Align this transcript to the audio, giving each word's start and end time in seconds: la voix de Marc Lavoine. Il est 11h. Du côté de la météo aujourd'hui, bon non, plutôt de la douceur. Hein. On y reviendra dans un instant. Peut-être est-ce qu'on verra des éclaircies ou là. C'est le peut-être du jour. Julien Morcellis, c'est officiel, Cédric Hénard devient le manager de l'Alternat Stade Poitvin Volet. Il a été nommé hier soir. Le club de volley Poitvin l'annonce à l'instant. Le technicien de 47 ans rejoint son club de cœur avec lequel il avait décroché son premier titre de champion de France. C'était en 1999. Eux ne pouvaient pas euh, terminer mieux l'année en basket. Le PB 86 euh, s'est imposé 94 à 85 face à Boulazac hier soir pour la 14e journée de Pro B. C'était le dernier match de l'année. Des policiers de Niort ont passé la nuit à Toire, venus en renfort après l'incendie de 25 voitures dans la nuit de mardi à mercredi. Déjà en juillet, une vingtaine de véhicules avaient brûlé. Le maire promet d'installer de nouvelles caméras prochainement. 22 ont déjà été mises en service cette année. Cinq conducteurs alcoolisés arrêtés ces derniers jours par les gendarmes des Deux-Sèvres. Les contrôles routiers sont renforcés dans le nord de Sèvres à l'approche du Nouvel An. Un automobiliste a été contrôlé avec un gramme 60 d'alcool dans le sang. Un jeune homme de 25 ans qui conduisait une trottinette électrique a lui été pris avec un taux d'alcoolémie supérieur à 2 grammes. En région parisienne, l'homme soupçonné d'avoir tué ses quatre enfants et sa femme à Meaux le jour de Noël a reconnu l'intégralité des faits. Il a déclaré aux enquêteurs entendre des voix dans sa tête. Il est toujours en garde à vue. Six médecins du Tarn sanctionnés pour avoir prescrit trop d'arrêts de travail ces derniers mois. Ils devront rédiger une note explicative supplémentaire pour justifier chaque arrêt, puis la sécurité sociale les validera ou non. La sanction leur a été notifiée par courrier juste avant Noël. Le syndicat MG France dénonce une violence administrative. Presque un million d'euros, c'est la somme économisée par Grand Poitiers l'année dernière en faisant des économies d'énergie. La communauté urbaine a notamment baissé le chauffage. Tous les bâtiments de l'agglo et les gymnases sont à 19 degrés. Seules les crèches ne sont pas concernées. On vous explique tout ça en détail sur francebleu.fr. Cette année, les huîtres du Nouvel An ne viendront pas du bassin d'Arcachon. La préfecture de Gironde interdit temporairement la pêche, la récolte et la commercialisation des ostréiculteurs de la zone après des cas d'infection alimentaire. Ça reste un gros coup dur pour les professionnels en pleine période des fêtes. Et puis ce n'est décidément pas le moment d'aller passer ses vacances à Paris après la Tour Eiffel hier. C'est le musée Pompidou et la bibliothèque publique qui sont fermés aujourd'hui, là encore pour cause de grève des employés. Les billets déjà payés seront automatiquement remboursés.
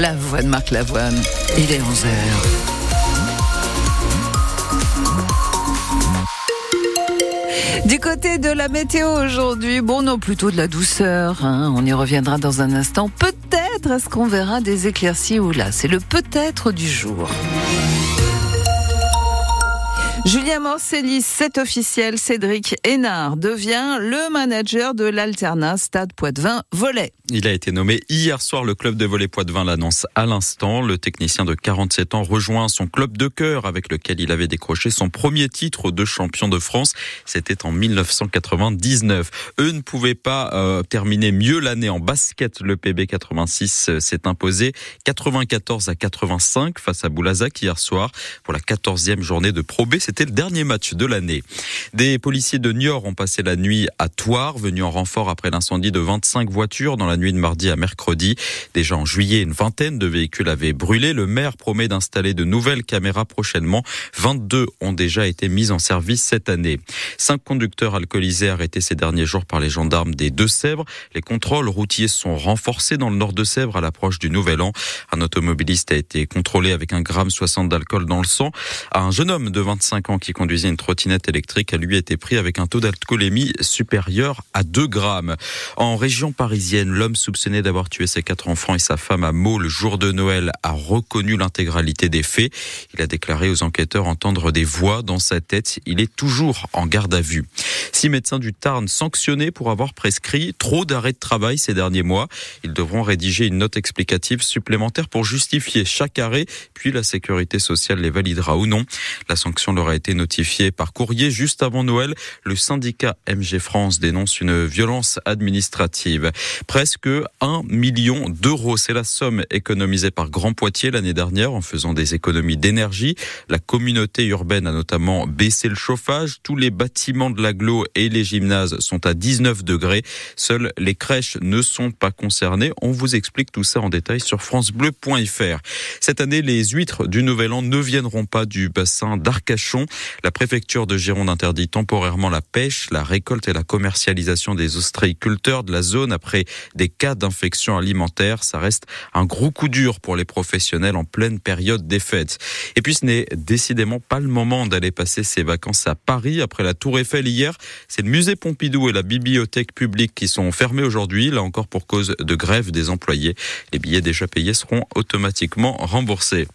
la 0.00 0.14
voix 0.14 0.40
de 0.40 0.48
Marc 0.48 0.70
Lavoine. 0.70 1.20
Il 1.58 1.70
est 1.72 1.78
11h. 1.78 2.08
Du 7.86 7.98
côté 7.98 8.38
de 8.38 8.48
la 8.48 8.68
météo 8.68 9.08
aujourd'hui, 9.08 9.82
bon 9.82 10.00
non, 10.02 10.18
plutôt 10.18 10.50
de 10.50 10.56
la 10.56 10.68
douceur. 10.68 11.44
Hein. 11.44 11.74
On 11.76 11.84
y 11.84 11.92
reviendra 11.92 12.38
dans 12.38 12.62
un 12.62 12.72
instant. 12.72 13.10
Peut-être 13.10 13.90
est-ce 13.90 14.08
qu'on 14.08 14.26
verra 14.26 14.62
des 14.62 14.86
éclaircies 14.86 15.38
ou 15.38 15.52
là. 15.52 15.70
C'est 15.70 15.88
le 15.88 16.00
peut-être 16.00 16.72
du 16.72 16.88
jour. 16.88 17.28
Julien 20.24 20.60
Morcellis, 20.60 21.22
c'est 21.22 21.58
officiel, 21.58 22.18
Cédric 22.18 22.76
Hénard 22.84 23.36
devient 23.36 23.98
le 24.00 24.30
manager 24.30 24.94
de 24.94 25.04
l'Alternat 25.04 25.76
Stade 25.76 26.12
Poitvin 26.14 26.62
Volet. 26.72 27.12
Il 27.32 27.46
a 27.46 27.52
été 27.52 27.70
nommé 27.70 28.00
hier 28.08 28.42
soir. 28.42 28.64
Le 28.64 28.74
club 28.74 28.96
de 28.96 29.06
volley 29.06 29.28
Poitvin 29.28 29.62
l'annonce 29.62 30.04
à 30.16 30.26
l'instant. 30.26 30.82
Le 30.82 30.98
technicien 30.98 31.44
de 31.44 31.54
47 31.54 32.14
ans 32.16 32.24
rejoint 32.24 32.66
son 32.66 32.88
club 32.88 33.16
de 33.16 33.28
cœur 33.28 33.66
avec 33.66 33.92
lequel 33.92 34.18
il 34.18 34.32
avait 34.32 34.48
décroché 34.48 34.90
son 34.90 35.10
premier 35.10 35.48
titre 35.48 35.92
de 35.92 36.04
champion 36.04 36.48
de 36.48 36.58
France. 36.58 36.92
C'était 37.26 37.64
en 37.64 37.70
1999. 37.70 39.30
Eux 39.60 39.70
ne 39.70 39.80
pouvaient 39.80 40.16
pas 40.16 40.50
euh, 40.54 40.82
terminer 40.82 41.30
mieux 41.30 41.60
l'année 41.60 41.88
en 41.88 42.00
basket. 42.00 42.62
Le 42.62 42.76
PB 42.76 43.06
86 43.06 43.90
euh, 43.90 44.00
s'est 44.00 44.26
imposé 44.26 44.72
94 45.04 45.88
à 45.88 45.94
85 45.94 46.80
face 46.80 47.04
à 47.04 47.10
Boulazac 47.10 47.62
hier 47.62 47.78
soir 47.78 48.10
pour 48.42 48.52
la 48.52 48.60
14e 48.60 49.20
journée 49.20 49.52
de 49.52 49.60
Pro 49.60 49.86
B. 49.86 49.96
C'était 50.00 50.24
le 50.24 50.32
dernier 50.32 50.64
match 50.64 50.94
de 50.94 51.06
l'année. 51.06 51.44
Des 51.94 52.18
policiers 52.18 52.58
de 52.58 52.72
Niort 52.72 53.04
ont 53.04 53.14
passé 53.14 53.44
la 53.44 53.54
nuit 53.54 53.86
à 54.00 54.08
Toire, 54.08 54.58
venus 54.58 54.82
en 54.82 54.90
renfort 54.90 55.28
après 55.28 55.50
l'incendie 55.50 55.92
de 55.92 56.00
25 56.00 56.50
voitures 56.50 56.96
dans 56.96 57.06
la 57.06 57.19
nuit 57.20 57.32
de 57.32 57.38
mardi 57.38 57.70
à 57.70 57.76
mercredi. 57.76 58.36
Déjà 58.74 58.96
en 58.96 59.04
juillet, 59.04 59.42
une 59.42 59.52
vingtaine 59.52 59.98
de 59.98 60.06
véhicules 60.06 60.48
avaient 60.48 60.72
brûlé. 60.72 61.12
Le 61.12 61.26
maire 61.26 61.56
promet 61.56 61.88
d'installer 61.88 62.34
de 62.34 62.44
nouvelles 62.44 62.82
caméras 62.82 63.24
prochainement. 63.24 63.82
22 64.18 64.66
ont 64.80 64.92
déjà 64.92 65.26
été 65.26 65.48
mises 65.48 65.70
en 65.70 65.78
service 65.78 66.22
cette 66.22 66.48
année. 66.48 66.80
Cinq 67.18 67.42
conducteurs 67.44 67.94
alcoolisés 67.94 68.48
arrêtés 68.48 68.80
ces 68.80 68.94
derniers 68.94 69.26
jours 69.26 69.44
par 69.44 69.60
les 69.60 69.70
gendarmes 69.70 70.14
des 70.14 70.30
Deux-Sèvres. 70.30 70.84
Les 71.14 71.20
contrôles 71.20 71.68
routiers 71.68 72.08
sont 72.08 72.36
renforcés 72.36 72.96
dans 72.96 73.10
le 73.10 73.16
nord 73.16 73.32
de 73.32 73.44
Sèvres 73.44 73.76
à 73.76 73.80
l'approche 73.80 74.18
du 74.18 74.30
Nouvel 74.30 74.60
An. 74.60 74.72
Un 75.12 75.20
automobiliste 75.20 75.92
a 75.92 75.96
été 75.96 76.26
contrôlé 76.26 76.72
avec 76.72 76.92
un 76.92 77.00
gramme 77.00 77.30
60 77.30 77.68
d'alcool 77.68 78.06
dans 78.06 78.20
le 78.20 78.26
sang. 78.26 78.50
Un 78.92 79.10
jeune 79.10 79.30
homme 79.30 79.50
de 79.50 79.60
25 79.60 80.10
ans 80.10 80.18
qui 80.18 80.32
conduisait 80.32 80.68
une 80.68 80.76
trottinette 80.76 81.28
électrique 81.28 81.72
a 81.74 81.76
lui 81.76 81.96
été 81.96 82.16
pris 82.16 82.36
avec 82.36 82.58
un 82.58 82.66
taux 82.66 82.80
d'alcoolémie 82.80 83.52
supérieur 83.60 84.42
à 84.54 84.62
2 84.62 84.86
grammes. 84.86 85.36
En 85.76 85.96
région 85.96 86.32
parisienne, 86.32 86.88
l'homme 86.88 87.09
soupçonné 87.16 87.62
d'avoir 87.62 87.88
tué 87.88 88.06
ses 88.06 88.22
quatre 88.22 88.48
enfants 88.48 88.74
et 88.74 88.78
sa 88.78 88.96
femme 88.96 89.24
à 89.24 89.32
Meaux 89.32 89.58
le 89.58 89.68
jour 89.68 89.98
de 89.98 90.12
Noël 90.12 90.52
a 90.62 90.72
reconnu 90.72 91.36
l'intégralité 91.36 92.08
des 92.08 92.22
faits. 92.22 92.52
Il 92.94 93.02
a 93.02 93.06
déclaré 93.06 93.50
aux 93.50 93.62
enquêteurs 93.62 94.06
entendre 94.06 94.52
des 94.52 94.64
voix 94.64 95.02
dans 95.02 95.18
sa 95.18 95.40
tête. 95.40 95.78
Il 95.86 96.00
est 96.00 96.14
toujours 96.14 96.66
en 96.72 96.86
garde 96.86 97.14
à 97.14 97.20
vue. 97.20 97.44
Six 97.92 98.08
médecins 98.08 98.38
du 98.38 98.52
Tarn 98.52 98.88
sanctionnés 98.88 99.50
pour 99.50 99.70
avoir 99.70 99.94
prescrit 99.94 100.54
trop 100.58 100.84
d'arrêts 100.84 101.12
de 101.12 101.18
travail 101.18 101.58
ces 101.58 101.74
derniers 101.74 102.02
mois. 102.02 102.28
Ils 102.64 102.72
devront 102.72 103.02
rédiger 103.02 103.46
une 103.46 103.58
note 103.58 103.76
explicative 103.76 104.42
supplémentaire 104.42 105.08
pour 105.08 105.24
justifier 105.24 105.84
chaque 105.84 106.18
arrêt, 106.18 106.46
puis 106.74 106.92
la 106.92 107.02
sécurité 107.02 107.58
sociale 107.58 108.00
les 108.00 108.10
validera 108.10 108.56
ou 108.56 108.66
non. 108.66 108.84
La 109.28 109.36
sanction 109.36 109.72
leur 109.72 109.88
a 109.88 109.94
été 109.94 110.14
notifiée 110.14 110.70
par 110.70 110.92
courrier 110.92 111.30
juste 111.30 111.62
avant 111.62 111.84
Noël. 111.84 112.14
Le 112.44 112.56
syndicat 112.56 113.16
MG 113.28 113.58
France 113.58 114.00
dénonce 114.00 114.40
une 114.40 114.64
violence 114.64 115.18
administrative. 115.24 116.32
Presque 116.66 116.99
un 117.40 117.62
million 117.68 118.28
d'euros, 118.28 118.76
c'est 118.76 118.92
la 118.92 119.04
somme 119.04 119.44
économisée 119.50 120.10
par 120.10 120.28
Grand 120.30 120.52
Poitiers 120.52 120.90
l'année 120.90 121.14
dernière 121.14 121.52
en 121.52 121.60
faisant 121.60 121.94
des 121.94 122.14
économies 122.14 122.56
d'énergie. 122.56 123.14
La 123.48 123.58
communauté 123.58 124.26
urbaine 124.26 124.66
a 124.66 124.72
notamment 124.72 125.26
baissé 125.26 125.68
le 125.68 125.74
chauffage. 125.74 126.36
Tous 126.42 126.56
les 126.56 126.70
bâtiments 126.70 127.30
de 127.30 127.40
l'agglo 127.40 127.84
et 127.94 128.08
les 128.08 128.24
gymnases 128.24 128.78
sont 128.80 129.06
à 129.06 129.14
19 129.14 129.64
degrés. 129.64 130.02
Seules 130.36 130.72
les 130.76 130.94
crèches 130.94 131.38
ne 131.40 131.62
sont 131.62 131.90
pas 131.90 132.10
concernées. 132.10 132.72
On 132.82 132.90
vous 132.90 133.14
explique 133.14 133.50
tout 133.50 133.64
ça 133.64 133.80
en 133.80 133.88
détail 133.88 134.20
sur 134.20 134.42
francebleu.fr. 134.42 135.58
Cette 136.00 136.20
année, 136.20 136.42
les 136.42 136.64
huîtres 136.64 137.06
du 137.06 137.22
Nouvel 137.22 137.52
An 137.52 137.62
ne 137.62 137.78
viendront 137.78 138.26
pas 138.26 138.44
du 138.44 138.68
bassin 138.68 139.16
d'Arcachon. 139.16 139.86
La 140.22 140.30
préfecture 140.30 140.86
de 140.86 140.96
Gironde 140.98 141.30
interdit 141.30 141.68
temporairement 141.68 142.30
la 142.30 142.42
pêche, 142.42 142.88
la 142.90 143.02
récolte 143.02 143.48
et 143.48 143.52
la 143.52 143.62
commercialisation 143.62 144.54
des 144.54 144.76
ostréiculteurs 144.76 145.64
de 145.64 145.72
la 145.72 145.82
zone 145.82 146.12
après 146.12 146.44
des 146.74 146.89
cas 146.90 147.14
d'infection 147.14 147.78
alimentaire. 147.78 148.44
Ça 148.44 148.58
reste 148.58 148.84
un 149.14 149.24
gros 149.24 149.50
coup 149.50 149.68
dur 149.68 150.00
pour 150.00 150.16
les 150.16 150.24
professionnels 150.24 150.96
en 150.96 151.04
pleine 151.04 151.40
période 151.40 151.86
des 151.88 152.00
fêtes. 152.00 152.38
Et 152.76 152.82
puis 152.82 152.94
ce 152.94 153.06
n'est 153.06 153.26
décidément 153.34 154.00
pas 154.00 154.20
le 154.20 154.28
moment 154.28 154.66
d'aller 154.66 154.90
passer 154.90 155.22
ses 155.22 155.42
vacances 155.42 155.86
à 155.86 155.94
Paris 155.94 156.42
après 156.42 156.64
la 156.64 156.74
Tour 156.74 156.98
Eiffel 156.98 157.26
hier. 157.26 157.56
C'est 157.88 158.02
le 158.02 158.10
musée 158.10 158.36
Pompidou 158.36 158.88
et 158.88 158.92
la 158.92 159.02
bibliothèque 159.02 159.74
publique 159.74 160.14
qui 160.14 160.28
sont 160.28 160.52
fermés 160.52 160.82
aujourd'hui, 160.82 161.30
là 161.30 161.42
encore 161.42 161.68
pour 161.68 161.86
cause 161.86 162.14
de 162.18 162.34
grève 162.34 162.70
des 162.70 162.90
employés. 162.90 163.34
Les 163.72 163.78
billets 163.78 164.00
déjà 164.00 164.26
payés 164.26 164.54
seront 164.54 164.84
automatiquement 164.94 165.76
remboursés. 165.78 166.46